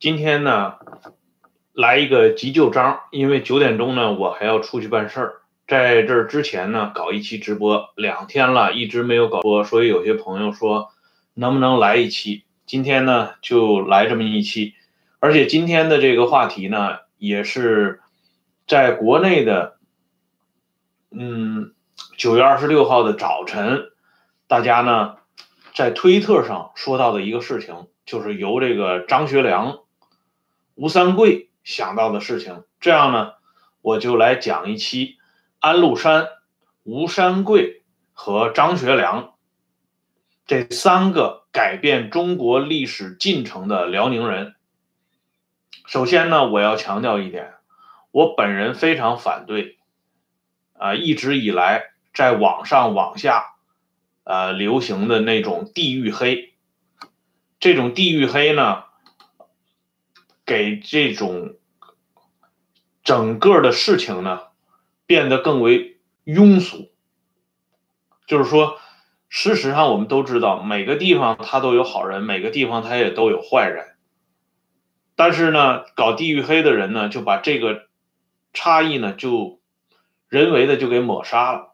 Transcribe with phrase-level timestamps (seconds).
[0.00, 0.74] 今天呢，
[1.72, 5.34] 来一个急救章，因为九点钟呢，我还要出去办事儿。
[5.66, 10.90] 在这之前呢，搞一期直播，两天了，一直没有搞播，所以有些朋友说
[11.34, 12.44] 能不能来一期？
[12.64, 14.74] 今天呢，就来这么一期。
[15.18, 17.98] 而且今天的这个话题呢，也是
[18.68, 19.78] 在国内的，
[21.10, 21.72] 嗯，
[22.16, 23.90] 九月二十六号的早晨，
[24.46, 25.16] 大家呢
[25.74, 29.80] 在推特上说到的一个事情，就是由这个张学良、
[30.78, 32.62] 吴三桂想到的事情。
[32.78, 33.32] 这样呢，
[33.82, 35.16] 我就来讲一期。
[35.58, 36.28] 安禄山、
[36.84, 37.82] 吴三桂
[38.12, 39.34] 和张学良
[40.46, 44.54] 这三个改变中国历史进程的辽宁人。
[45.84, 47.54] 首先呢，我要强调一点，
[48.12, 49.78] 我本人非常反对
[50.74, 53.56] 啊，一直以来在网上网下
[54.22, 56.54] 呃流行的那种地域黑。
[57.58, 58.84] 这种地域黑呢，
[60.48, 61.54] 给这种
[63.04, 64.48] 整个的事情呢。
[65.06, 65.96] 变得更为
[66.26, 66.90] 庸俗，
[68.26, 68.76] 就是说，
[69.30, 73.96] 事实上我们都知道，每个地方它都有好人，每个地方它也都有坏人。
[75.16, 77.86] 但是呢，搞地域黑的人呢，就把这个
[78.52, 79.62] 差异呢，就
[80.28, 81.72] 人为的就给抹杀了。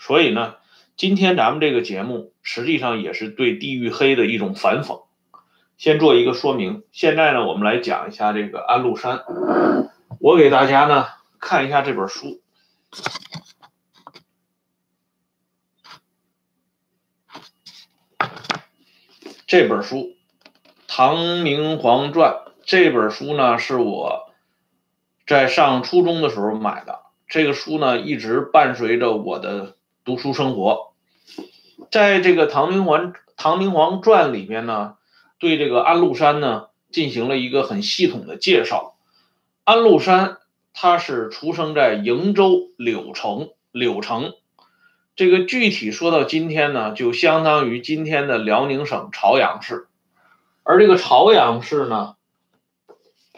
[0.00, 0.56] 所以呢，
[0.96, 5.04] 今天咱们这个节目实际上也是对地域黑的一种反讽。
[5.76, 9.24] 先做一个说明，现在呢，我们来讲一下这个安禄山。
[10.20, 11.06] 我给大家呢
[11.38, 12.40] 看一下这本书。
[19.46, 19.96] 这本书
[20.88, 22.32] 《唐明皇传》
[22.64, 24.32] 这本书呢，是我
[25.26, 27.00] 在上初中的时候买的。
[27.28, 30.94] 这个书呢，一直伴随着我的读书生活。
[31.90, 34.96] 在这个《唐明皇唐明皇传》里面呢，
[35.44, 38.96] 对这个安禄山呢进行了一个很系统的介绍。
[39.62, 40.38] 安禄山。
[40.76, 44.32] 他是出生在瀛州柳城，柳城，
[45.14, 49.86] 这个具体说到今天呢，就相当于今天的辽宁省朝阳市。
[50.64, 52.16] 而这个朝阳市呢，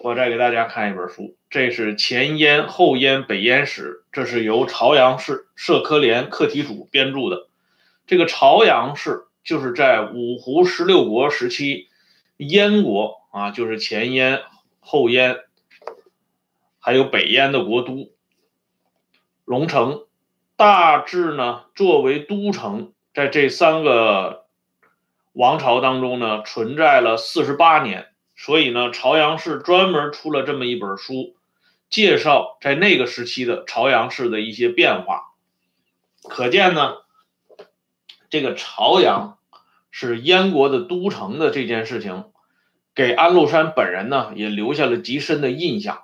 [0.00, 7.48] 我再给大家看一本书，这是前燕、后燕、北燕史，这是由朝阳市社科联课题组编著的。
[8.06, 11.88] 这个朝阳市就是在五胡十六国时期，
[12.36, 14.42] 燕国啊，就是前燕、
[14.80, 15.40] 后燕。
[16.78, 18.12] 还有北燕的国都
[19.44, 20.06] 龙城，
[20.54, 24.46] 大致呢作为都城，在这三个
[25.32, 31.34] 王朝当中呢存在了四十八年，所以呢朝阳市专门出了这么一本书，
[31.90, 35.32] 介绍在那个时期的朝阳市的一些变化。
[36.22, 36.98] 可见呢，
[38.30, 39.35] 这个朝阳
[39.98, 42.26] 是燕国的都城的这件事情，
[42.94, 46.02] 给安禄山本人呢也留下了极深的印象。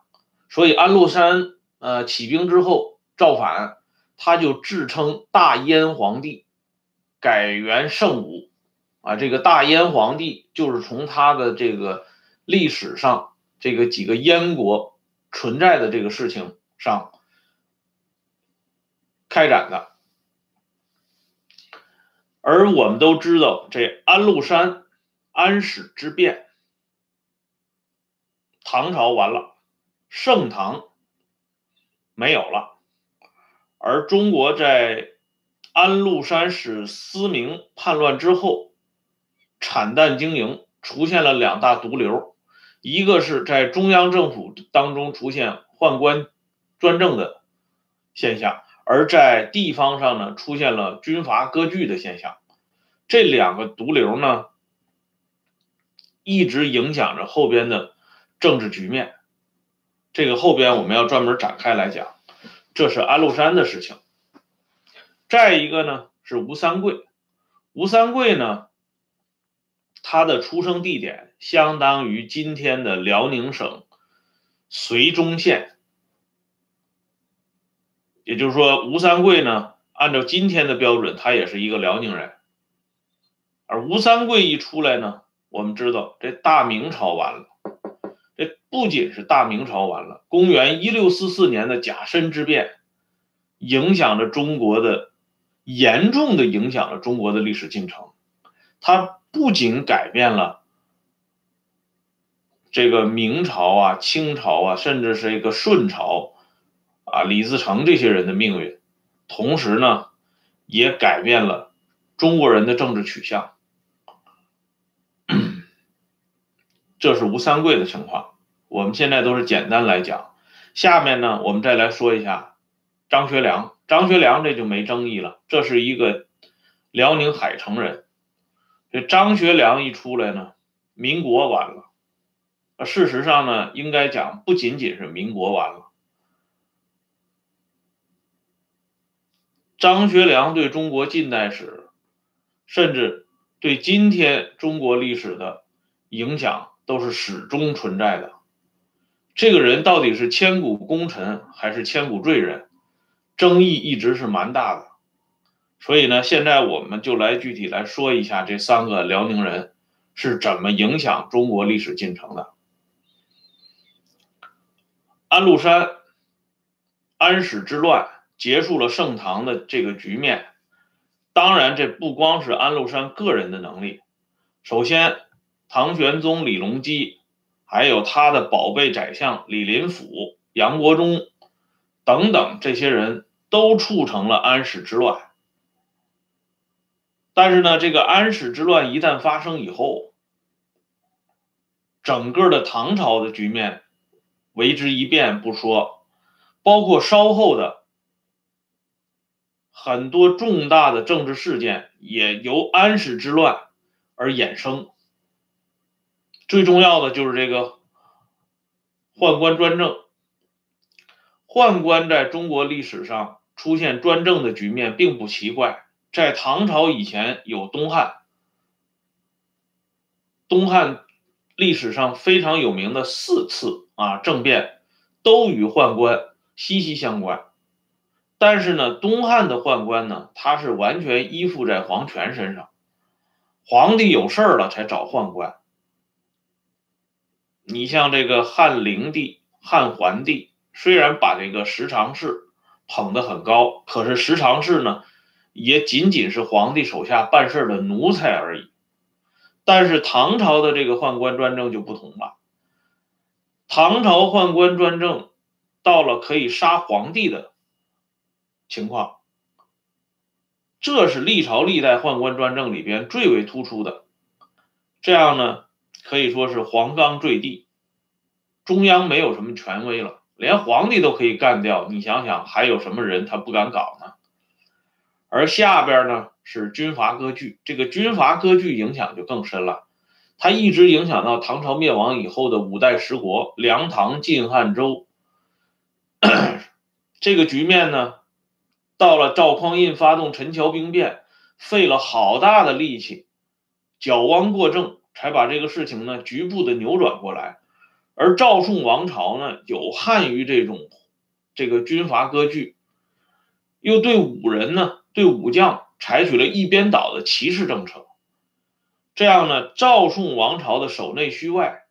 [0.48, 3.76] 所以安禄山呃起兵之后造反，
[4.16, 6.46] 他就自称大燕皇帝，
[7.20, 8.48] 改元圣武，
[9.02, 12.06] 啊，这个大燕皇帝就是从他的这个
[12.46, 14.98] 历史上这个几个燕国
[15.32, 17.12] 存在的这个事情上
[19.28, 19.91] 开展的。
[22.42, 24.82] 而我们都知道，这安禄山
[25.30, 26.46] 安史之变，
[28.62, 29.56] 唐朝完了。
[30.14, 30.90] 盛唐
[32.14, 32.76] 没有了，
[33.78, 35.08] 而中国在
[35.72, 38.72] 安禄山使思明叛乱之后，
[39.58, 42.36] 惨淡经营，出现了两大毒瘤，
[42.82, 46.26] 一个是在中央政府当中出现宦官
[46.78, 47.40] 专政的
[48.12, 52.36] 现象，而在地方上呢出现了军阀割据的现象，
[53.08, 54.46] 这两个毒瘤呢，
[56.24, 57.94] 一直影响着后边的
[58.40, 59.14] 政治局面。
[60.12, 62.14] 这个后边我们要专门展开来讲，
[62.74, 63.96] 这是安禄山的事情。
[65.28, 67.06] 再一个呢是吴三桂，
[67.72, 68.66] 吴三桂呢，
[70.02, 73.84] 他的出生地点相当于今天的辽宁省
[74.70, 75.71] 绥中县，
[78.24, 82.32] 也就是说吴三桂呢，按照今天的标准，他也是一个辽宁人。
[83.66, 87.46] 而吴三桂一出来呢，我们知道这大明朝完了。
[88.36, 92.70] 这不仅是大明朝完了，公元一六四四年的甲申之变，
[93.58, 95.10] 影响着中国的，
[95.64, 98.06] 严重的影响了中国的历史进程。
[98.80, 100.62] 它不仅改变了
[102.70, 106.32] 这个明朝啊、清朝啊，甚至是一个顺朝
[107.12, 108.78] 啊，李自成这些人的命运，
[109.28, 110.06] 同时呢，
[110.64, 111.70] 也改变了
[112.16, 113.52] 中国人的政治取向。
[116.98, 118.30] 这是吴三桂的情况。
[118.68, 120.30] 我们现在都是简单来讲，
[120.72, 122.54] 下面呢，我们再来说一下
[123.10, 123.74] 张学良。
[123.86, 126.26] 张学良这就没争议了，这是一个
[126.90, 128.04] 辽宁海城人。
[128.90, 130.52] 这张学良一出来呢，
[130.94, 131.90] 民国完了。
[132.86, 135.81] 事实上呢，应该讲不仅仅是民国完了。
[139.82, 141.88] 张学良对中国近代史，
[142.66, 143.26] 甚至
[143.58, 145.64] 对今天中国历史的
[146.08, 148.30] 影响，都是始终存在的。
[149.34, 152.68] 这个人到底是千古功臣还是千古罪人，
[153.36, 154.86] 争议一直是蛮大的。
[155.80, 159.72] 所以呢，现在我们就来具体来说一下这三个辽宁人
[160.14, 162.52] 是怎么影响中国历史进程的。
[165.26, 165.88] 安禄山，
[167.18, 168.11] 安史之乱
[168.42, 170.46] 结束了盛唐的这个局面。
[171.32, 174.00] 当然，这不光是安禄山个人的能力。
[174.64, 175.14] 首先，
[175.68, 177.20] 唐玄宗李隆基，
[177.64, 181.20] 还有他的宝贝宰相李林甫、杨国忠
[182.04, 185.30] 等等这些人都促成了安史之乱。
[187.34, 190.12] 但是呢，这个安史之乱一旦发生以后，
[192.02, 193.82] 整个的唐朝的局面。
[194.52, 196.04] 为之一变不说，
[196.64, 197.81] 包括稍后的
[199.72, 203.62] 很多重大的政治事件也由安史之乱
[204.14, 204.90] 而衍生。
[206.46, 207.78] 最重要的就是这个
[209.16, 209.96] 宦官专政。
[211.48, 218.14] 宦官在中国历史上出现专政的局面并不奇怪，在唐朝以前有东汉，
[220.48, 221.04] 东汉
[221.56, 223.88] 历史上非常有名的四次。
[223.94, 224.80] 啊，政变
[225.22, 226.24] 都与宦官
[226.56, 227.44] 息息相关，
[228.42, 232.70] 但是呢，东汉的宦官呢，他是完全依附在皇权身上，
[233.64, 235.54] 皇帝有事儿了才找宦官。
[237.62, 242.40] 你像这个汉灵帝、汉桓帝，虽然把这个十常侍
[242.88, 245.04] 捧得很高，可是十常侍呢，
[245.52, 248.72] 也仅仅是皇帝手下办事的奴才而已。
[249.64, 252.34] 但是唐朝的这个宦官专政就不同了。
[253.68, 255.28] 唐朝宦官专政
[255.84, 257.51] 到了可以杀皇帝的
[258.72, 259.16] 情况，
[260.80, 264.04] 这是历朝历代宦官专政里边最为突出的。
[265.02, 265.64] 这样呢，
[266.04, 267.66] 可以说是黄冈坠地，
[268.64, 271.86] 中央没有什么权威了，连皇帝都可以干掉。
[271.90, 274.14] 你想想，还有什么人他不敢搞呢？
[275.28, 279.86] 而下边呢是军阀割据，这个军阀割据影响就更深了。
[280.38, 285.06] 它一直影响到唐朝灭亡以后的五代十国，梁、唐、晋、汉、周。
[287.20, 288.14] 这个局面呢，
[289.02, 291.22] 到了赵匡胤发动陈桥兵变，
[291.58, 293.26] 费了好大的力气，
[293.98, 297.58] 矫枉过正，才把这个事情呢局部的扭转过来。
[298.14, 300.88] 而赵宋王朝呢，有害于这种
[301.56, 302.76] 这个军阀割据，
[303.80, 308.06] 又对武人呢，对武将采取了一边倒的歧视政策。
[309.16, 311.86] 这样呢，赵宋王朝的守内虚外，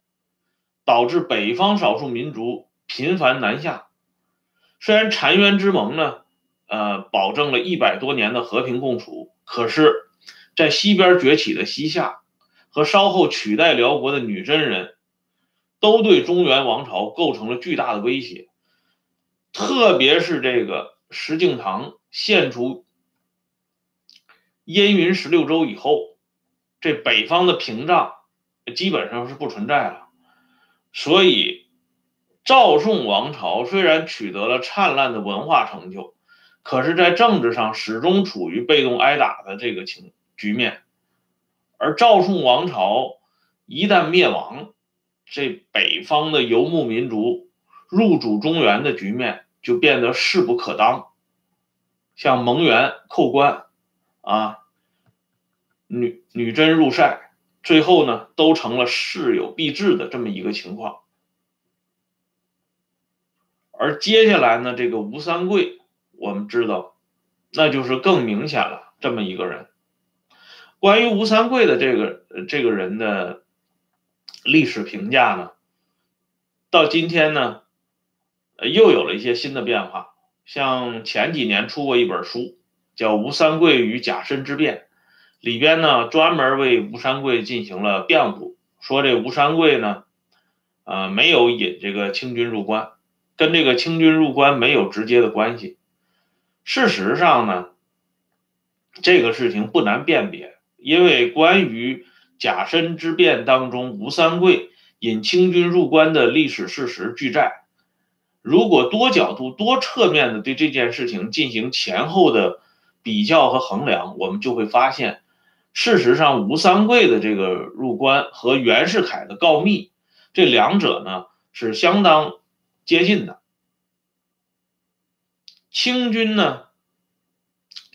[0.85, 3.87] 导致北方少数民族频繁南下。
[4.79, 6.21] 虽然澶渊之盟呢，
[6.71, 9.91] 呃，保证了一百多年的和平共处，可是，
[10.55, 12.21] 在西边崛起的西夏
[12.69, 14.95] 和稍后取代辽国的女真人，
[15.81, 18.47] 都对中原王朝构成了巨大的威胁。
[19.51, 22.85] 特别是这个石敬瑭献出
[24.63, 26.07] 燕云十六州以后。
[26.83, 28.13] 这北方的屏障
[28.75, 30.07] 基本上是不存在了，
[30.91, 31.67] 所以
[32.43, 36.15] 赵宋王朝虽然取得了灿烂的文化成就，
[36.63, 40.81] 可是，在政治上始终处于被动挨打的这个情局面。
[41.77, 43.17] 而赵宋王朝
[43.65, 44.71] 一旦灭亡，
[45.25, 47.49] 这北方的游牧民族
[47.89, 51.07] 入主中原的局面就变得势不可当，
[52.15, 53.65] 像蒙元寇关
[54.21, 54.59] 啊。
[55.87, 57.31] 女女真入塞，
[57.63, 60.99] 最后呢，都成了事有必至的这么一个情况。
[63.71, 65.80] 而接下来呢，这个吴三桂，
[66.21, 66.93] 我们知道，
[67.51, 69.65] 那就是更明显了这么一个人。
[70.79, 73.41] 关于吴三桂的这个这个人的
[74.43, 75.49] 历史评价呢，
[76.69, 77.61] 到今天呢，
[78.61, 80.09] 又有了一些新的变化。
[80.45, 82.55] 像前几年出过一本书，
[82.95, 84.75] 叫《吴三桂与甲申之变》。
[85.39, 90.03] 里边呢，专门为吴三桂进行了辩护，说这吴三桂呢，
[90.83, 92.89] 呃，没有引这个清军入关，
[93.37, 95.77] 跟这个清军入关没有直接的关系。
[96.63, 97.67] 事实上呢，
[99.01, 102.05] 这个事情不难辨别，因为关于
[102.39, 107.63] 甲申之变当中吴三桂引清军入关的历史事实俱在。
[108.41, 112.61] 如果多角度、多侧面的对这件事情进行前后的
[113.03, 115.21] 比较和衡量，我们就会发现，
[115.73, 119.91] 事实上吴三桂的这个入关和袁世凯的告密，
[120.33, 122.33] 这两者呢是相当
[122.83, 123.40] 接近的。
[125.71, 126.65] 清军呢，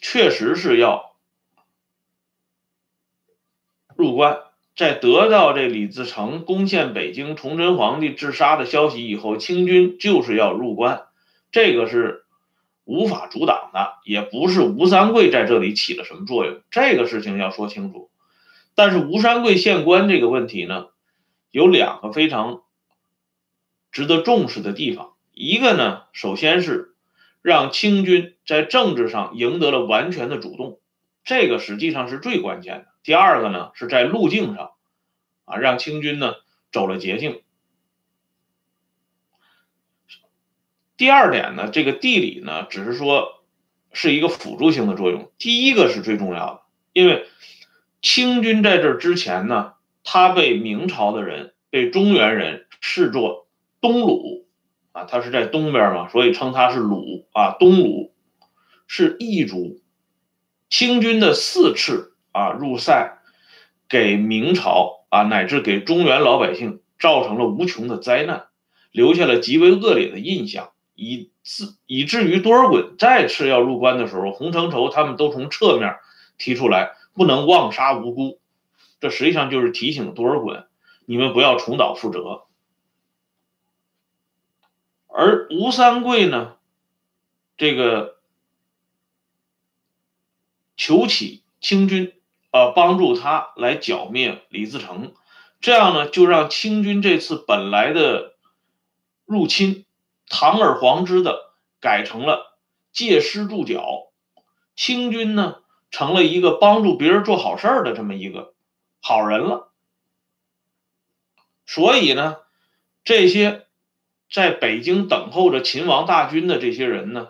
[0.01, 1.15] 确实是要
[3.95, 4.41] 入关。
[4.75, 11.07] 在得到这李自成攻陷北京、崇祯皇帝自杀的消息以后，清军就是要入关，
[11.51, 12.25] 这个是
[12.85, 18.11] 无法阻挡的，也不是吴三桂在这里起了什么作用，这个事情要说清楚。
[18.75, 20.89] 但是吴三桂献官这个问题呢，
[21.51, 22.63] 有两个非常
[23.93, 26.95] 值得重视的地方，一个呢，首先是
[27.47, 30.81] 让清军在政治上赢得了完全的主动，
[31.23, 32.87] 这个实际上是最关键的。
[33.05, 34.73] 第二个呢，是在路径上，
[35.45, 36.35] 啊，让清军呢
[36.73, 37.43] 走了捷径。
[40.97, 43.45] 第二点呢，这个地理呢，只是说
[43.93, 45.31] 是一个辅助性的作用。
[45.39, 46.63] 第一个是最重要的，
[46.95, 47.29] 因为
[48.03, 53.47] 清军在这之前呢，他被明朝的人、被中原人视作
[53.81, 54.46] 东鲁，
[54.97, 58.13] 啊，他是在东边嘛，所以称他是鲁啊，东鲁
[58.87, 59.81] 是异族。
[60.71, 62.15] 清军的四次。
[62.37, 63.17] 啊，入塞
[63.89, 68.49] 给明朝啊，乃至给中原老百姓造成了无穷的灾难，
[68.93, 75.97] 留下了极为恶劣的印象，以至以至于多尔衮再次要入关的时候，洪承畴他们都从侧面
[76.37, 78.39] 提出来，不能妄杀无辜，
[79.01, 80.67] 这实际上就是提醒多尔衮，
[81.07, 82.43] 你们不要重蹈覆辙。
[85.17, 86.57] 而吴三桂呢，
[87.57, 88.19] 这个
[90.77, 92.13] 求起清军。
[92.53, 95.13] 呃，帮助他来剿灭李自成，
[95.61, 98.35] 这样呢，就让清军这次本来的
[99.27, 99.85] 入侵
[100.27, 102.57] 堂而皇之的改成了
[102.93, 104.11] 借师助剿，
[104.75, 105.57] 清军呢
[105.91, 108.55] 成了一个帮助别人做好事儿的这么一个
[109.03, 109.71] 好人了。
[111.67, 112.39] 所以呢，
[113.05, 113.66] 这些
[114.31, 117.29] 在北京等候着秦王大军的这些人呢，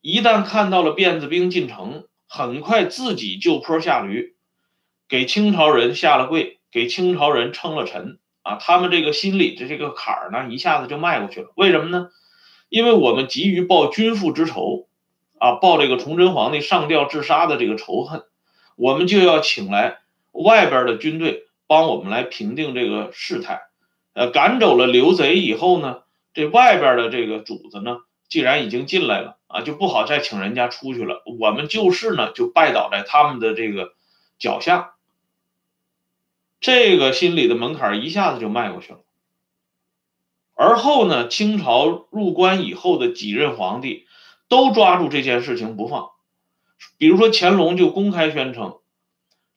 [0.00, 2.04] 一旦看到了辫子兵进城。
[2.32, 4.36] 很快自己就坡下驴，
[5.08, 8.54] 给清朝人下了跪，给清朝人称了臣啊！
[8.54, 11.48] 他们这个心里的这个坎儿呢，一下子就迈过去了。
[11.56, 12.10] 为什么呢？
[12.68, 14.86] 因为我们急于报君父之仇
[15.40, 18.22] 啊，报这个崇祯皇帝上吊自杀的这个仇恨，
[18.76, 19.98] 我们就要请来
[20.30, 23.62] 外边的军队帮我们来平定这个事态。
[24.20, 26.02] 呃，赶走了刘贼以后呢，
[26.34, 29.38] 这外边的这个主子呢，既然已经进来了。
[29.46, 31.24] 啊，就不好再请人家出去了。
[31.40, 33.94] 我们就是呢，就拜倒在他们的这个
[34.38, 34.92] 脚下，
[36.60, 39.00] 这个心里的门槛一下子就迈过去了。
[40.54, 44.06] 而后呢，清朝入关以后的几任皇帝
[44.46, 46.10] 都抓住这件事情不放，
[46.96, 48.78] 比如说乾隆就公开宣称，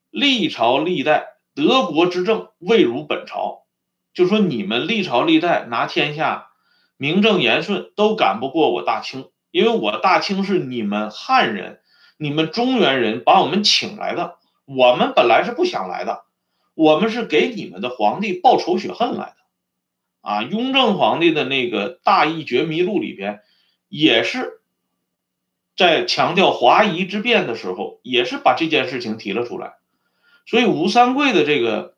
[0.10, 3.63] 历朝历代德国之政未如本朝，
[4.14, 6.50] 就说你们历朝历代拿天下
[6.98, 9.30] 名正言顺，都赶不过我大清。
[9.52, 11.80] 因为我大清是你们汉人、
[12.18, 16.24] 你们中原人把我们请来的，我们本来是不想来的，
[16.74, 19.36] 我们是给你们的皇帝报仇雪恨来的。
[20.22, 23.42] 啊，雍正皇帝的那个《大义觉迷录》里边，
[23.90, 24.62] 也是
[25.76, 29.74] 在强调华夷之变的时候，也是把这件事情提了出来。
[30.46, 31.93] 所以吴三桂的这个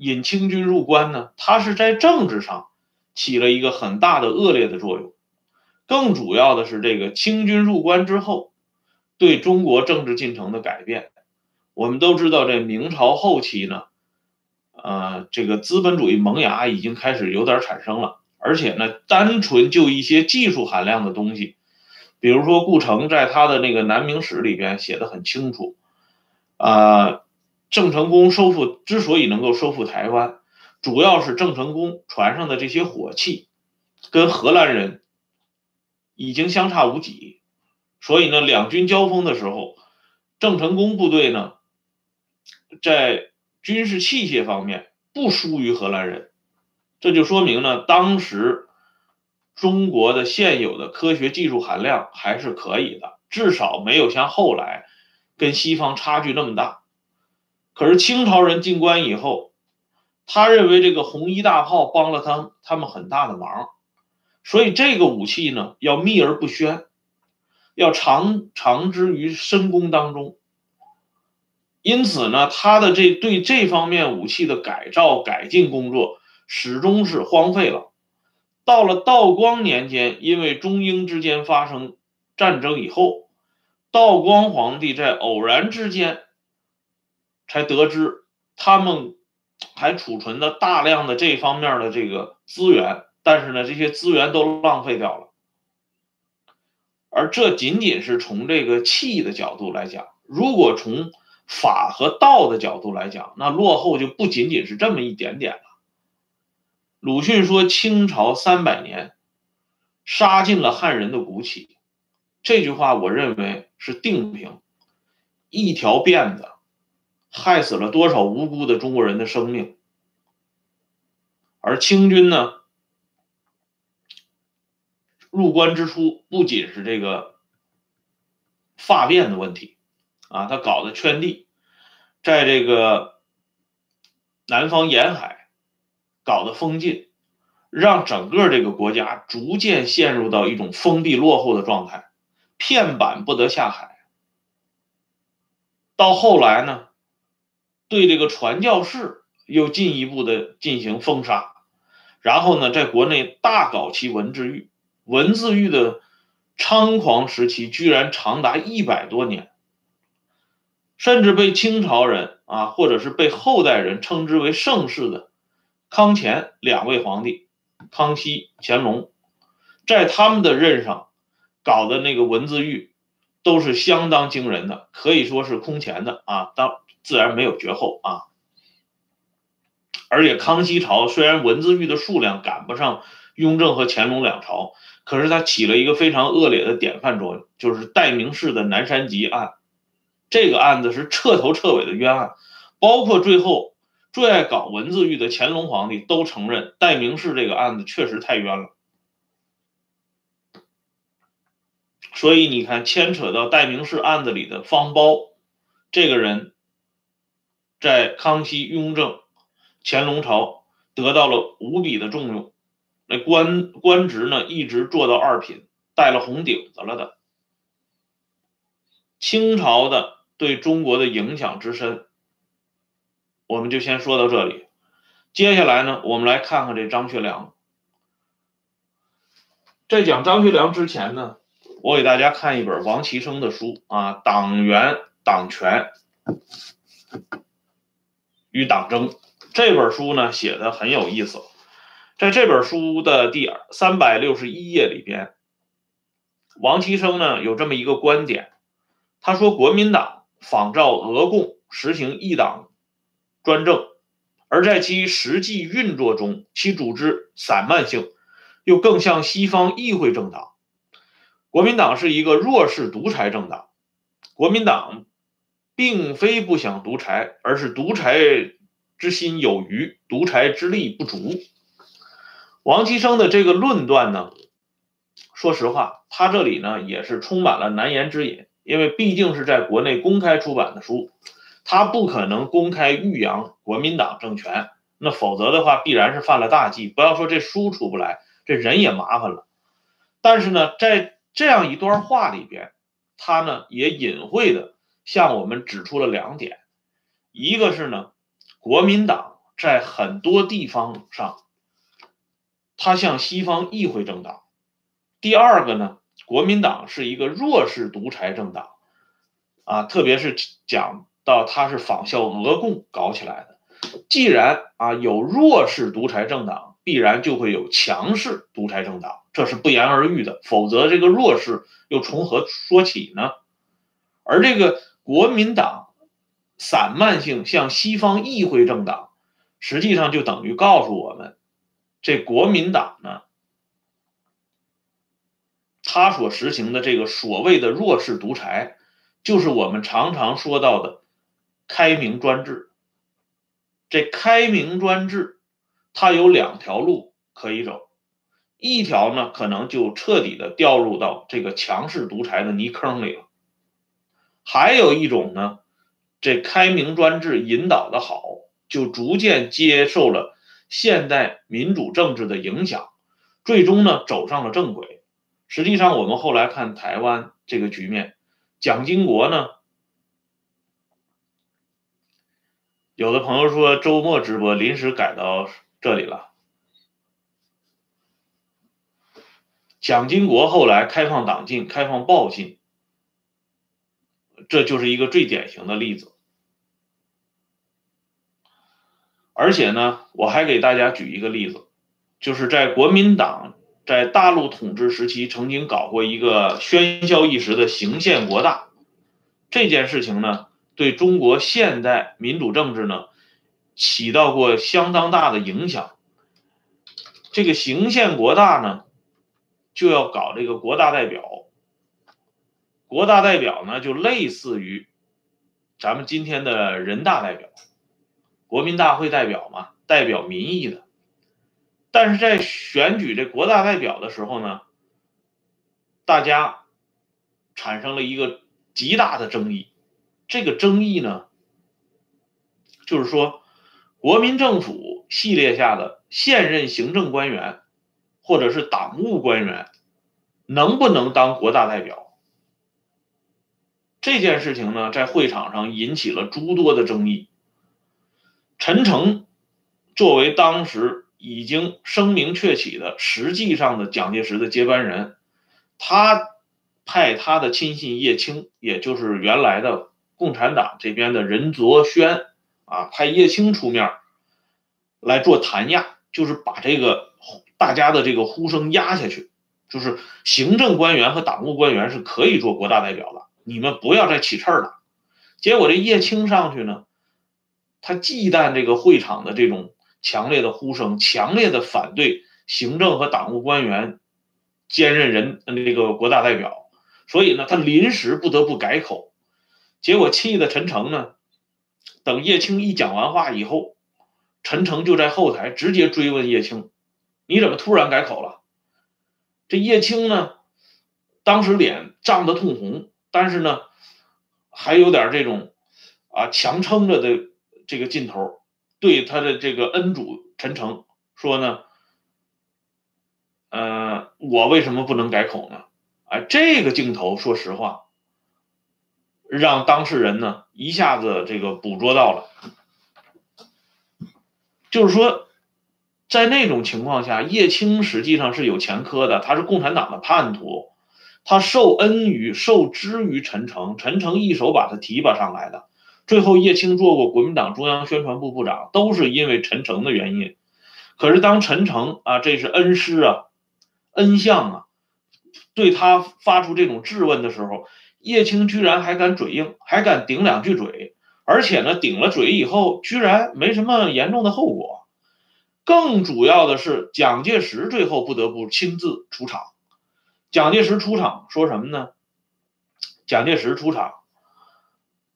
[0.00, 2.68] 引清军入关呢，他是在政治上
[3.14, 5.12] 起了一个很大的恶劣的作用。
[5.86, 8.52] 更主要的是，这个清军入关之后，
[9.18, 11.10] 对中国政治进程的改变。
[11.74, 13.82] 我们都知道，这明朝后期呢，
[14.72, 18.20] 呃，这个资本主义萌芽已经开始有点产生了。
[18.38, 21.56] 而且呢，单纯就一些技术含量的东西，
[22.20, 25.76] 比如说顾城在他的那个《南明史》里边写的很清楚，
[26.56, 27.20] 啊，
[27.70, 30.40] 郑成功收复之所以能够收复台湾，
[30.82, 33.48] 主要是郑成功船上的这些火器
[34.10, 34.98] 跟荷兰人。
[36.16, 37.40] 已经相差无几，
[37.98, 39.74] 所以呢，两军交锋的时候，
[40.38, 41.54] 郑成功部队呢，
[42.82, 43.30] 在
[43.62, 46.30] 军事器械方面不输于荷兰人，
[47.00, 48.68] 这就说明呢，当时
[49.54, 54.84] 中国的现有的科学技术含量还是可以的，至少没有像后来
[55.38, 56.79] 跟西方差距那么大。
[57.80, 59.52] 可是清朝人进关以后，
[60.26, 63.70] 他认为这个红衣大炮帮了他他们很大的忙。
[64.44, 66.84] 所以这个武器呢，要秘而不宣，
[67.74, 70.36] 要藏藏之于深宫当中。
[71.80, 77.92] 因此呢，他的这对这方面武器的改造改进工作始终是荒废了。
[78.66, 81.96] 到了道光年间，因为中英之间发生
[82.36, 83.30] 战争以后，
[83.90, 86.24] 道光皇帝在偶然之间
[87.50, 88.22] 才得知
[88.54, 89.16] 他们
[89.74, 95.32] 还储存了大量的这方面的这个资源，但是呢，这些资源都浪费掉了。
[97.10, 101.10] 而这仅仅是从这个气的角度来讲，如果从
[101.44, 105.62] 法和道的角度来讲，那落后就不仅仅是这么一点点了。
[107.00, 109.14] 鲁迅说：“清朝三百年，
[110.04, 111.76] 杀尽了汉人的骨气。”
[112.44, 114.60] 这句话，我认为是定评。
[115.48, 116.48] 一条辫子，
[117.30, 119.76] 害死了多少无辜的中国人的生命？
[121.60, 122.60] 而清军呢，
[125.30, 127.36] 入关之初，不仅是这个
[128.76, 129.76] 发辫的问题
[130.28, 131.46] 啊，他搞的圈地，
[132.22, 133.20] 在这个
[134.46, 135.38] 南方沿海。
[136.22, 137.08] 搞的封禁，
[137.70, 142.10] 让整个这个国家逐渐陷入到一种封闭落后的状态，
[142.56, 143.98] 片板不得下海。
[145.96, 146.88] 到后来呢，
[147.90, 151.52] 对这个传教士又进一步的进行封杀，
[152.20, 154.70] 然后呢，在国内大搞其文字狱，
[155.04, 156.00] 文字狱的
[156.56, 159.50] 猖狂时期居然长达一百多年，
[160.96, 165.28] 甚至被清朝人啊，或者是被后代人称之为盛世的。
[165.88, 167.48] 康乾两位皇帝，
[167.90, 169.10] 康熙、乾隆，
[169.84, 171.08] 在他们的任上
[171.64, 172.92] 搞的那个文字狱，
[173.42, 176.52] 都是相当惊人的，可以说是空前的啊。
[176.54, 178.22] 当自然没有绝后啊。
[180.08, 183.02] 而且康熙朝虽然文字狱的数量赶不上
[183.34, 184.72] 雍正和乾隆两朝，
[185.04, 189.54] 可是它起了一个非常恶劣的典范作用，就是代名式的南山集案。
[190.28, 192.32] 这个案子是彻头彻尾的冤案，
[192.78, 193.70] 包括最后。
[194.12, 198.74] 最爱搞文字狱的乾隆皇帝都承认戴名士这个案子确实太冤了，
[202.12, 205.28] 所以你看，牵扯到戴名士案子里的方苞
[205.92, 206.52] 这个人，
[207.80, 209.18] 在康熙、雍正、
[209.82, 210.64] 乾隆朝
[210.94, 212.52] 得到了无比的重用，
[213.06, 217.16] 那官官职呢一直做到二品，带了红顶子了的。
[219.18, 222.06] 清朝的对中国的影响之深。
[223.46, 224.66] 我们就先说到这里，
[225.32, 227.52] 接下来呢，我们来看看这张学良。
[229.88, 231.38] 在讲张学良之前呢，
[231.82, 235.90] 我给大家看一本王岐生的书啊，《党员党权
[238.50, 239.08] 与党争》
[239.52, 241.40] 这本书呢写的很有意思，
[242.18, 245.34] 在这本书的第三百六十一页里边，
[246.60, 248.52] 王岐生呢有这么一个观点，
[249.20, 252.66] 他说国民党仿照俄共实行一党。
[253.42, 253.86] 专政，
[254.48, 258.10] 而在其实际运作中，其组织散漫性，
[258.64, 260.50] 又更像西方议会政党。
[261.48, 263.70] 国民党是一个弱势独裁政党。
[264.34, 265.06] 国民党
[265.80, 268.18] 并非不想独裁，而是独裁
[268.98, 271.40] 之心有余，独裁之力不足。
[272.62, 274.30] 王岐生的这个论断呢，
[275.34, 281.10] 说实话，他这里呢也是充满了难言之隐，因为毕竟是在国内公开出版的书。
[281.64, 286.88] 他不可能公开欲扬国民党政权，那否则的话必然是犯了大忌。
[286.88, 289.46] 不要说这书出不来，这人也麻烦了。
[290.20, 292.72] 但是呢，在这样一段话里边，
[293.16, 296.58] 他呢也隐晦的向我们指出了两点：
[297.32, 298.12] 一个是呢，
[298.58, 301.38] 国民党在很多地方上，
[302.76, 304.42] 它像西方议会政党；
[305.20, 308.68] 第二个呢，国民党是一个弱势独裁政党，
[309.64, 310.36] 啊，特别是
[310.66, 311.06] 讲。
[311.22, 313.58] 到他是仿效俄共搞起来的，
[314.08, 320.40] 既然啊有弱势独裁政党，必然就会有强势独裁政党，这是不言而喻的。
[320.44, 323.32] 否则这个弱势又从何说起呢？
[324.24, 325.88] 而这个国民党
[326.56, 329.08] 散漫性向西方议会政党，
[329.58, 331.36] 实际上就等于告诉我们，
[332.00, 333.22] 这国民党呢，
[335.82, 338.76] 他所实行的这个所谓的弱势独裁，
[339.24, 341.02] 就是我们常常说到的。
[341.66, 342.70] 开明专制，
[343.88, 345.40] 这开明专制，
[345.92, 347.88] 它有两条路可以走，
[348.58, 353.29] 一条呢可能就彻底的掉入到这个强势独裁的泥坑里了，
[354.52, 355.60] 还有一种呢
[356.20, 358.20] 这开明专制引导的好
[358.68, 360.36] 就逐渐接受了
[360.68, 362.88] 现代民主政治的影响
[363.44, 365.04] 最终呢走上了正轨。
[365.46, 368.16] 实际上我们后来看台湾这个局面
[368.58, 369.50] 蒋经国呢
[372.96, 375.48] 有的朋友说周末直播临时改到
[375.80, 376.32] 这里了。
[379.80, 382.58] 蒋经国后来开放党禁开放暴禁
[384.48, 386.12] 这就是一个最典型的例子。
[389.32, 391.66] 而且呢，我还给大家举一个例子，
[392.20, 393.54] 就是在国民党
[393.86, 398.68] 在大陆统治时期曾经搞过一个喧嚣一时的行宪国大，
[399.50, 403.06] 这件事情呢，对中国现代民主政治呢，
[403.74, 405.92] 起到过相当大的影响。
[407.32, 408.84] 这个行宪国大呢，
[409.72, 411.22] 就要搞这个国大代表，
[412.90, 414.88] 国大代表呢，就类似于
[415.78, 417.48] 咱们今天的人大代表。
[418.48, 420.82] 国民大会代表嘛，代表民意的，
[421.92, 424.62] 但是在选举这国大代表的时候呢，
[426.04, 426.62] 大家
[427.54, 428.40] 产生了一个
[428.74, 429.68] 极大的争议。
[430.26, 431.26] 这个争议呢，
[432.86, 433.42] 就是说，
[434.00, 437.60] 国民政府系列下的现任行政官员
[438.20, 439.68] 或者是党务官员，
[440.46, 442.09] 能不能当国大代表？
[444.00, 447.28] 这件事情呢，在会场上引起了诸多的争议。
[448.58, 449.26] 陈诚
[449.94, 455.16] 作为当时已经声名鹊起的实际上的蒋介石的接班人，
[455.78, 456.28] 他
[456.86, 462.26] 派他的亲信叶青，也就是原来的共产党这边的任卓轩
[462.64, 463.92] 啊，派叶青出面
[465.00, 467.12] 来做弹压，就是把这个
[467.58, 469.30] 大家的这个呼声压下去，
[469.68, 474.80] 就是行政官员和党务官员是可以做国大代表的，你们不要再起刺儿了。
[475.38, 476.84] 结果这叶青上去呢。
[477.82, 479.72] 他忌惮这个会场的这种
[480.02, 484.00] 强烈的呼声，强烈的反对行政和党务官员
[484.68, 486.66] 兼任人那个国大代表，
[487.06, 489.14] 所以呢，他临时不得不改口。
[489.80, 491.12] 结果气的陈诚呢，
[492.04, 493.76] 等叶青一讲完话以后，
[494.42, 496.68] 陈诚就在后台直接追问叶青
[497.24, 498.42] ：“你怎么突然改口了？”
[499.48, 500.34] 这叶青呢，
[501.24, 503.62] 当时脸涨得通红，但是呢，
[504.50, 505.52] 还有点这种
[506.10, 507.28] 啊强撑着的。
[507.66, 508.40] 这个劲头
[508.80, 510.82] 对他的这个恩主陈诚
[511.14, 511.60] 说呢，
[513.48, 515.66] 呃，我为什么不能改口呢？
[516.06, 517.84] 哎，这个镜头，说实话，
[519.28, 522.28] 让当事人呢一下子这个捕捉到了，
[524.72, 525.28] 就是说，
[526.08, 530.72] 在那种情况下，叶青实际上是有前科的，他是共产党的叛徒，
[531.24, 535.64] 他受恩于、受之于陈诚，陈诚一手把他提拔上来的。
[536.06, 540.34] 最后，叶青做过国民党中央宣传部部长，都是因为陈诚的原因。
[540.98, 543.26] 可是，当陈诚啊，这是恩师啊，
[543.92, 544.64] 恩相啊，
[545.54, 547.66] 对他发出这种质问的时候，
[548.00, 554.88] 叶青居然还敢嘴硬，还敢顶两句嘴，而且呢，顶了嘴以后，居然没什么严重的后果。
[555.64, 559.40] 更主要的是，蒋介石最后不得不亲自出场。
[560.30, 561.90] 蒋介石出场说什么呢？
[563.06, 563.94] 蒋介石出场。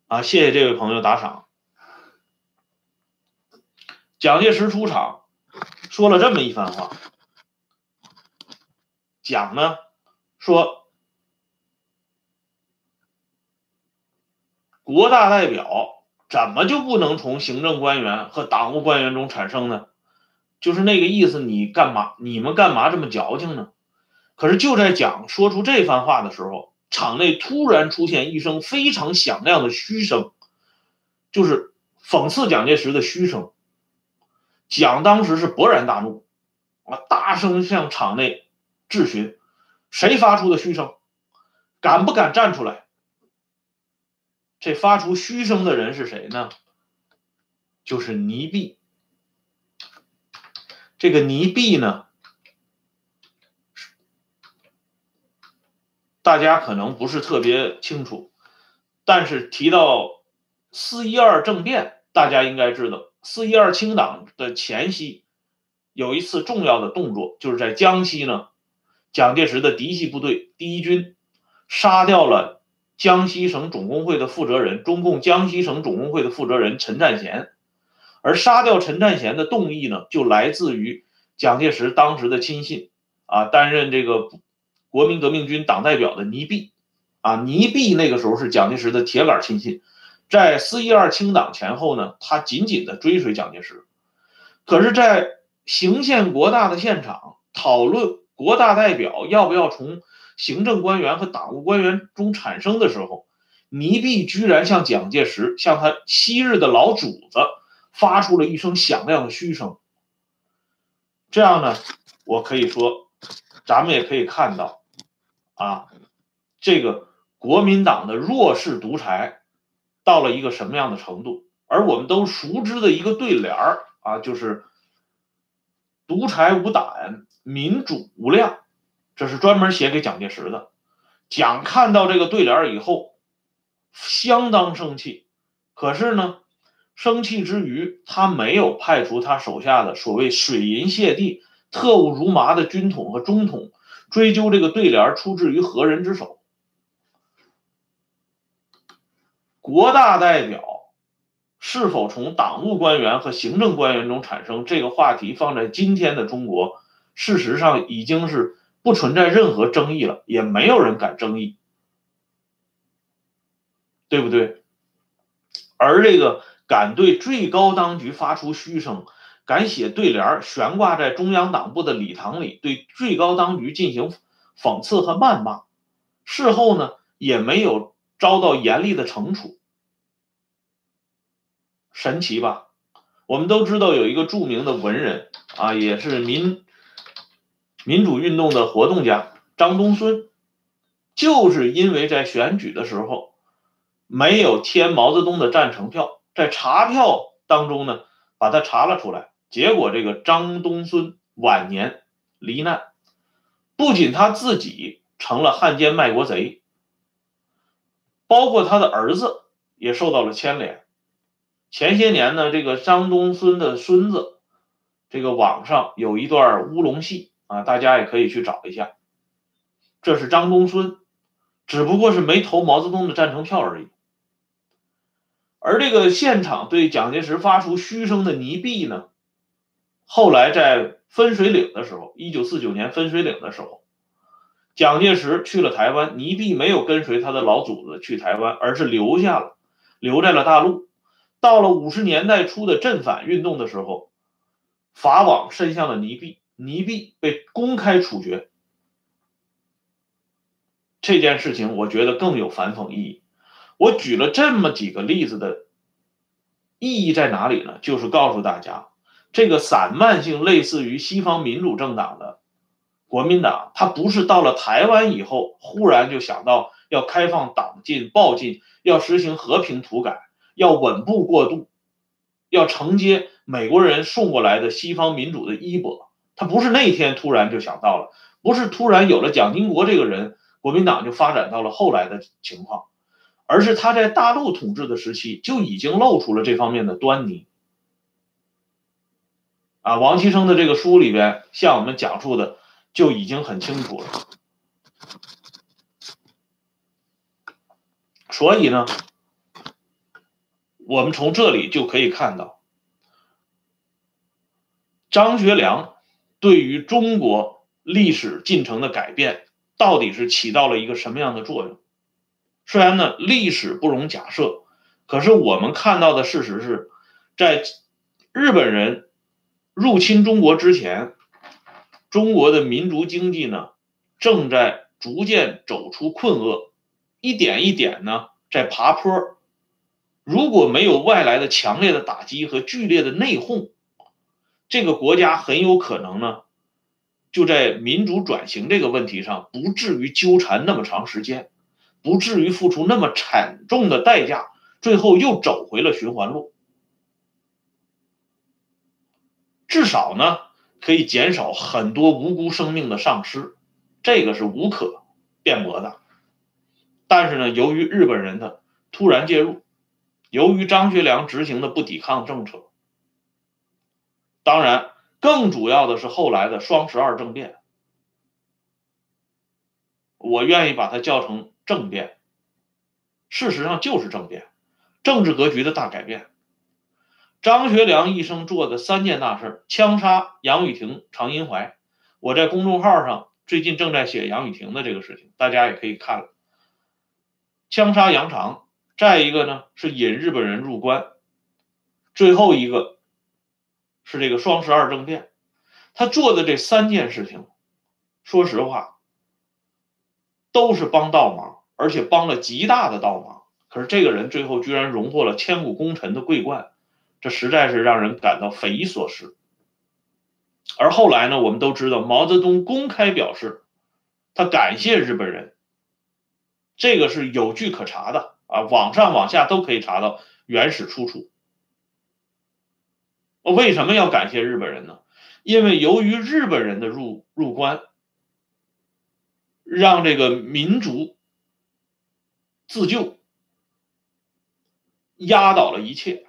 [0.08, 1.46] 啊，谢谢这位朋友打赏。
[4.18, 5.22] 蒋介石出场
[5.90, 6.90] 说了这么一番话，
[9.22, 9.78] 讲呢
[10.38, 10.88] 说，
[14.82, 19.86] 国大代表怎么就不能从行政官员和党务官员中产生呢？
[20.60, 22.14] 就是那个意思，你干嘛？
[22.18, 23.70] 你们干嘛这么矫情呢？
[24.36, 26.72] 可是就在蒋说出这番话的时候。
[26.90, 30.30] 场内突然出现一声非常响亮的嘘声，
[31.32, 33.50] 就是讽刺蒋介石的嘘声。
[34.68, 36.24] 蒋当时是勃然大怒，
[36.84, 38.46] 啊，大声向场内
[38.88, 39.36] 质询
[39.90, 40.94] ：“谁发出的嘘声？
[41.80, 42.84] 敢不敢站出来？”
[44.60, 46.48] 这发出嘘声的人是谁呢？
[47.84, 48.78] 就是倪弼。
[50.96, 52.03] 这个倪弼呢？
[56.24, 58.30] 大家可能不是特别清楚，
[59.04, 60.22] 但是提到
[60.72, 65.22] 四一二政变，大家应该知道，四一二清党的前夕，
[65.92, 68.48] 有一次重要的动作，就是在江西呢，
[69.12, 71.14] 蒋介石的嫡系部队第一军
[71.68, 72.62] 杀掉了
[72.96, 77.50] 江西省总工会的负责人，中共江西省总工会的负责人陈占贤，
[78.22, 81.04] 而杀掉陈占贤的动议呢，就来自于
[81.36, 82.88] 蒋介石当时的亲信
[83.26, 84.30] 啊，担任这个。
[84.94, 86.70] 国民革命军党代表的倪弼，
[87.20, 89.82] 啊，倪弼那个时候是蒋介石的铁杆亲信，
[90.30, 93.82] 在四一二清党前后呢，他紧紧的追随蒋介石。
[94.64, 95.30] 可是，在
[95.66, 100.00] 行宪国大的现场讨论国大代表要不要从
[100.36, 103.26] 行政官员和党务官员中产生的时候，
[103.70, 107.40] 倪弼居然向蒋介石，向他昔日的老主子
[107.92, 109.76] 发出了一声响亮的嘘声。
[111.32, 111.76] 这样呢，
[112.24, 113.10] 我可以说。
[113.66, 114.82] 咱们也可以看到，
[115.54, 115.86] 啊，
[116.60, 119.40] 这个国民党的弱势独裁
[120.04, 121.44] 到了一个什么样的程度？
[121.66, 124.64] 而我们都熟知的一个对联儿啊，就是
[126.06, 128.58] “独裁无胆，民主无量”，
[129.16, 130.68] 这是专门写给蒋介石的。
[131.28, 133.14] 蒋看到这个对联以后，
[133.92, 135.26] 相当生气。
[135.72, 136.38] 可是呢，
[136.94, 143.72] 生气之余，他没有派出他手下的所谓“水银泻地”、特务如麻的军统和中统
[144.14, 146.38] 追究这个对联出自于何人之手。
[149.60, 150.62] 国大代表
[151.58, 154.64] 是否从党务官员和行政官员中产生？
[154.64, 156.80] 这个话题放在今天的中国，
[157.16, 158.56] 事实上已经是。
[158.84, 161.56] 不存在任何争议了，也没有人敢争议，
[164.10, 164.62] 对不对？
[165.78, 169.06] 而这个敢对最高当局发出嘘声，
[169.46, 174.12] 敢写对联悬挂在中央党部的礼堂里，对最高当局进行
[174.60, 175.62] 讽刺和谩骂，
[176.24, 179.58] 事后呢也没有遭到严厉的惩处，
[181.92, 182.68] 神奇吧？
[183.26, 186.62] 我们都知道有一个著名的文人啊，也是民。
[187.86, 190.30] 民主运动的活动家张东荪，
[191.14, 193.34] 就是因为在选举的时候
[194.06, 198.00] 没有填毛泽东的赞成票，在查票当中呢
[198.38, 202.02] 把他查了出来，结果这个张东荪晚年
[202.40, 202.88] 罹难，
[203.76, 206.60] 不仅他自己成了汉奸卖国贼，
[208.26, 209.42] 包括他的儿子
[209.76, 210.82] 也受到了牵连。
[211.70, 214.40] 前些年呢，这个张东荪的孙子，
[215.08, 217.30] 这个网上有一段乌龙戏。
[217.46, 218.94] 啊，大家也可以去找一下，
[220.02, 220.98] 这是张东荪，
[221.68, 223.86] 只不过是没投毛泽东的赞成票而已。
[225.60, 229.10] 而这个现场对蒋介石发出嘘声的倪弼呢，
[230.06, 233.82] 后来在分水岭的时候，一九四九年分水岭的时候，
[234.74, 239.56] 蒋介石去了台湾，倪弼没有跟随他的老祖宗去台湾，而是留下了，
[239.98, 240.88] 留在了大陆。
[241.40, 244.10] 到了五十年代初的镇反运动的时候，
[244.94, 246.38] 法网伸向了倪弼。
[246.56, 248.48] 倪弼被公开处决，
[251.00, 253.22] 这件事情我觉得更有反讽意义。
[253.76, 255.64] 我举了这么几个例子的
[256.78, 257.80] 意义在哪里呢？
[257.82, 258.86] 就是告诉大家，
[259.34, 262.38] 这个散漫性类似于西方民主政党的
[263.08, 270.20] 国民党，他不是到了台湾以后忽然就想到要开放党禁、报禁，要实行和平土改，
[270.54, 271.66] 要稳步过渡，
[272.48, 276.08] 要承接美国人送过来的西方民主的衣钵。
[276.36, 282.84] 他不是那天突然就想到了，不是突然有了蒋经国这个人，国民党就发展到了后来的情况，
[283.46, 287.48] 而是他在大陆统治的时期就已经露出了这方面的端倪。
[289.84, 292.56] 啊，王岐生的这个书里边向我们讲述的
[292.94, 294.06] 就已经很清楚了。
[298.30, 298.86] 所以呢，
[300.78, 302.60] 我们从这里就可以看到，
[305.10, 305.92] 张学良。
[306.40, 309.46] 对于中国历史进程的改变，
[309.78, 311.80] 到底是起到了一个什么样的作用？
[312.66, 314.64] 虽然呢，历史不容假设，
[315.06, 316.90] 可是我们看到的事实是，
[317.34, 317.62] 在
[318.32, 319.08] 日本人
[319.74, 321.14] 入侵中国之前，
[322.08, 323.70] 中国的民族经济呢，
[324.20, 326.70] 正在逐渐走出困厄，
[327.20, 329.36] 一点一点呢在爬坡。
[330.22, 333.70] 如果没有外来的强烈的打击和剧烈的内讧，
[334.68, 336.42] 这个国家很有可能呢，
[337.32, 341.50] 就在民主转型这个问题上，不至于纠缠那么长时间，
[342.00, 344.46] 不至于付出那么惨重的代价，
[344.80, 346.53] 最后又走回了循环路。
[349.74, 350.38] 至少呢，
[350.80, 353.56] 可以减少很多无辜生命的丧失，
[354.04, 355.02] 这个是无可
[355.42, 355.98] 辩驳的。
[357.08, 359.62] 但是呢，由于日本人的突然介入，
[360.30, 362.66] 由于张学良执行的不抵抗政策。
[364.44, 367.56] 当然，更主要的是后来的双十二政变，
[370.18, 372.16] 我愿意把它叫成政变。
[373.28, 374.46] 事实上就是政变，
[375.02, 376.28] 政治格局的大改变。
[377.44, 381.76] 张学良一生做的三件大事：枪杀杨雨婷、常荫槐。
[382.18, 386.32] 我在公众号上最近正在写杨雨婷的这个事情，大家也可以看了。
[387.68, 388.64] 枪杀杨长，
[388.96, 391.08] 再一个呢是引日本人入关，
[392.14, 392.96] 最后一个。
[394.04, 395.28] 是这个双十二政变，
[395.92, 397.46] 他做的这三件事情，
[398.22, 398.96] 说实话，
[400.50, 403.42] 都是帮倒忙，而且帮了极大的倒忙。
[403.68, 406.70] 可是这个人最后居然荣获了千古功臣的桂冠，
[407.24, 409.34] 这实在是让人感到匪夷所思。
[410.76, 413.62] 而后来呢，我们都知道毛泽东公开表示，
[414.34, 415.56] 他感谢日本人，
[416.76, 421.30] 这个是有据可查的啊，网上往下都可以查到原始出处。
[423.40, 424.98] 为什么要感谢日本人呢？
[425.42, 427.80] 因为由于日本人的入入关，
[429.62, 431.16] 让这个民族
[432.68, 433.18] 自救
[435.16, 436.26] 压倒了一切，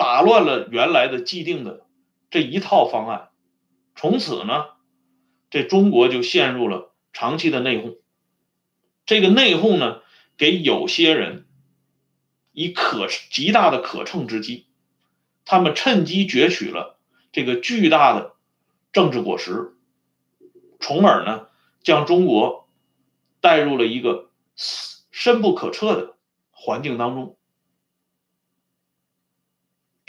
[0.00, 1.84] 打乱了原来的既定的
[2.30, 3.28] 这一套方案，
[3.94, 4.68] 从此呢，
[5.50, 7.98] 这中国就陷入了长期的内讧。
[9.04, 10.00] 这个内讧呢，
[10.38, 11.46] 给有些人
[12.52, 14.68] 以可极大的可乘之机。
[15.44, 16.98] 他们趁机攫取了
[17.30, 18.32] 这个巨大的
[18.92, 19.74] 政治果实，
[20.78, 21.48] 从而呢
[21.82, 22.70] 将中国
[23.42, 26.14] 带入了一个深不可测的
[26.52, 27.36] 环境当中。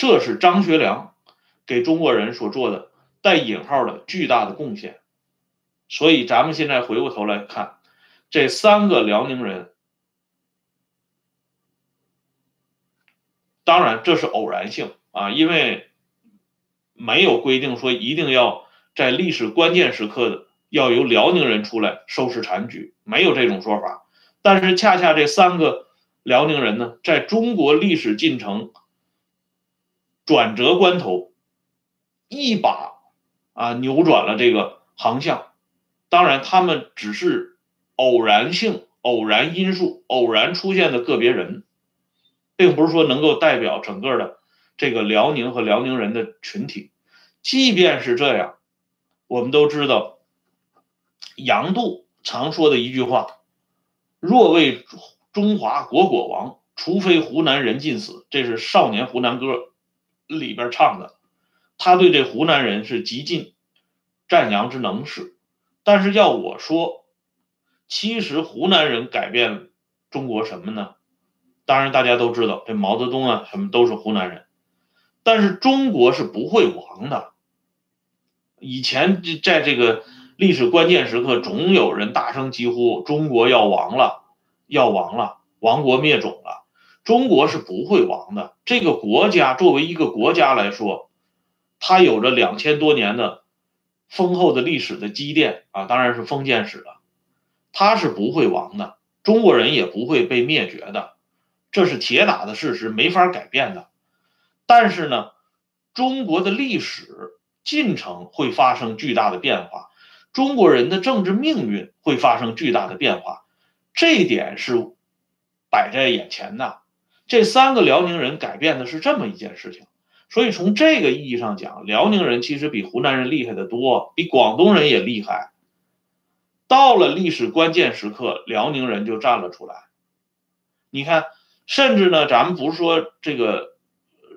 [0.01, 1.13] 这是张学良
[1.67, 2.89] 给中国人所做的
[3.21, 4.99] 带引号的巨大的贡献。
[5.89, 7.75] 所以咱们现在回过头来看，
[8.31, 9.69] 这三个辽宁人，
[13.63, 14.91] 当然这是偶然性。
[15.11, 15.91] 啊，因为
[16.93, 24.07] 没有规定说一定要在历史关键时刻的要由辽宁人出来收拾残局，没有这种说法。
[24.41, 25.89] 但是恰恰这三个
[26.23, 28.71] 辽宁人呢，在中国历史进程
[30.25, 31.31] 转折关头，
[32.27, 32.93] 一把
[33.53, 35.47] 啊扭转了这个航向。
[36.09, 37.57] 当然，他们只是
[37.95, 41.63] 偶然性、偶然因素、偶然出现的个别人，
[42.55, 44.37] 并不是说能够代表整个的。
[44.77, 46.91] 这个辽宁和辽宁人的群体，
[47.43, 48.55] 即便是这样，
[49.27, 50.17] 我们都知道，
[51.35, 53.27] 杨度常说的一句话
[54.19, 54.83] ：“若为
[55.33, 59.45] 中华国国亡，除非湖南人尽死。”这是《少年湖南歌》
[60.39, 61.15] 里边唱的。
[61.77, 63.53] 他对这湖南人是极尽
[64.29, 65.35] 赞扬之能事。
[65.83, 67.05] 但是要我说，
[67.87, 69.69] 其实湖南人改变
[70.09, 70.95] 中国什么呢？
[71.65, 74.45] 当然大家都知道，这毛泽东啊，什么都是湖南人。
[75.23, 77.31] 但是中国是不会亡的。
[78.59, 80.03] 以前在这个
[80.35, 84.23] 历史关键时刻，总有人大声疾呼：“中国要亡了，
[84.67, 86.60] 要亡了，亡国灭种了。”
[87.03, 88.53] 中国是不会亡的。
[88.65, 91.09] 这个国家作为一个国家来说，
[91.79, 93.43] 它有着两千多年的
[94.07, 96.99] 丰厚的历史的积淀啊，当然是封建史了。
[97.73, 101.13] 它是不会亡的，中国人也不会被灭绝的，
[101.71, 103.87] 这是铁打的事实，没法改变的。
[104.65, 105.31] 但是呢，
[105.93, 107.31] 中国的历史
[107.63, 109.89] 进程会发生巨大的变化，
[110.33, 113.45] 中国人的政治命运会发生巨大的变化，
[113.93, 114.91] 这一点是
[115.69, 116.80] 摆在眼前的。
[117.31, 119.85] 这三个辽宁人改变的是这么一件事情，
[120.29, 125.53] 所以从这个意义上讲，辽宁人其实比湖南人厉害的多，比广东人也厉害。
[126.67, 129.75] 到了历史关键时刻，辽宁人就站了出来。
[130.89, 131.23] 你看，
[131.65, 133.71] 甚至呢，咱们不是说这个。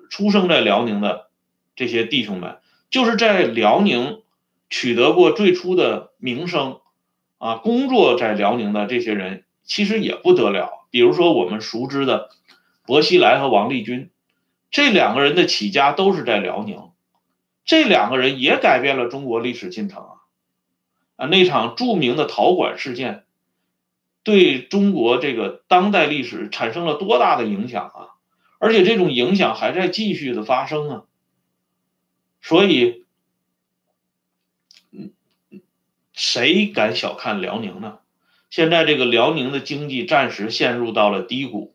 [0.09, 1.29] 出生在辽宁的
[1.75, 4.21] 这些弟兄们，就是在辽宁
[4.69, 6.79] 取得过最初的名声
[7.39, 10.87] 啊，工作在辽宁的这些人其实也不得了。
[10.91, 12.29] 比如说我们熟知的
[12.85, 14.09] 薄熙来和王立军，
[14.71, 16.91] 这两个人的起家都是在辽宁，
[17.65, 20.13] 这两个人也改变了中国历史进程啊！
[21.15, 23.23] 啊，那场著名的陶馆事件，
[24.23, 28.09] 对中国这个当代历史产生了多大的影响啊！
[28.59, 31.03] 而且这种影响还在继续的发生啊，
[32.41, 33.03] 所以，
[36.13, 37.99] 谁敢小看辽宁呢？
[38.49, 41.74] 现在这个辽宁的经济暂时陷入到了低谷，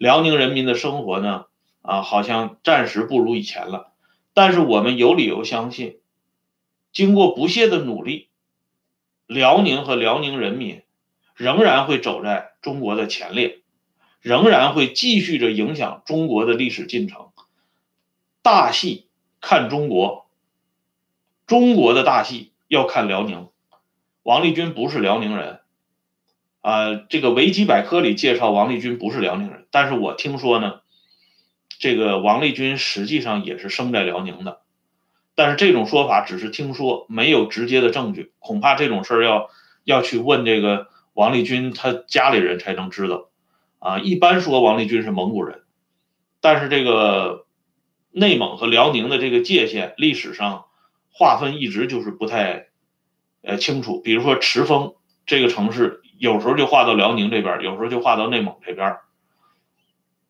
[0.00, 1.44] 辽宁人民的生活呢，
[1.82, 3.92] 啊，好像暂时不如以前了。
[4.32, 5.98] 但是我们有理由相信，
[6.90, 8.30] 经过不懈的努力，
[9.26, 10.80] 辽宁和辽宁人民
[11.34, 13.60] 仍然会走在中国的前列。
[14.22, 17.28] 仍然会继续着影响中国的历史进程。
[18.40, 19.06] 大戏
[19.42, 20.26] 看中国，
[21.46, 23.48] 中国的大戏要看辽宁。
[24.22, 25.59] 王立军不是辽宁人，
[26.60, 30.80] 啊，这个维基百科里介绍王立军不是辽宁人，但是我听说呢，
[31.78, 34.60] 这个王立军实际上也是生在辽宁的，
[35.34, 39.48] 但是这种说法只是听说，没有直接的证据，恐怕这种事儿要
[39.84, 43.28] 要去问这个王立军他家里人才能知道。
[43.78, 45.62] 啊，一般说王立军是蒙古人，
[46.42, 47.46] 但是这个
[48.10, 50.66] 内蒙和辽宁的这个界限历史上
[51.10, 52.66] 划分一直就是不太
[53.40, 53.98] 呃清楚。
[54.02, 54.92] 比如说赤峰
[55.24, 58.98] 这个城市，有时候就划到辽宁这边，有时候就划到内蒙这边。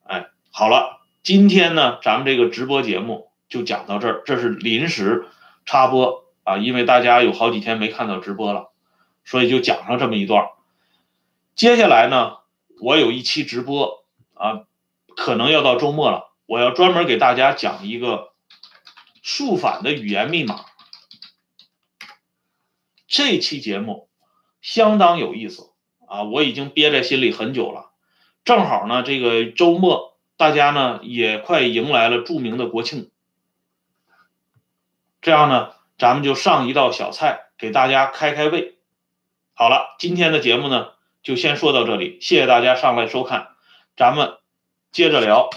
[0.05, 5.27] 哎，好了，今天呢，咱们这个直播节目就讲到这儿，这是临时
[5.67, 8.71] 插播啊，因为大家有好几天没看到直播了，
[9.25, 10.51] 所以就讲上这么一段。
[11.57, 12.37] 接下来呢，
[12.81, 14.67] 我有一期直播啊，
[15.17, 18.33] 可能要到周末了，我要专门给大家讲一个
[19.23, 20.67] 数反的语言密码。
[23.09, 24.09] 这期节目
[24.63, 25.70] 相当有意思
[26.11, 27.93] 啊，我已经憋在心里很久了。
[28.45, 33.11] 正好呢，这个周末大家呢也快迎来了著名的国庆，
[35.23, 38.75] 这样呢，咱们就上一道小菜给大家开开胃。
[39.55, 40.89] 好了，今天的节目呢
[41.23, 43.51] 就先说到这里，谢谢大家上来收看，
[43.97, 44.39] 咱们
[44.91, 45.49] 接着聊。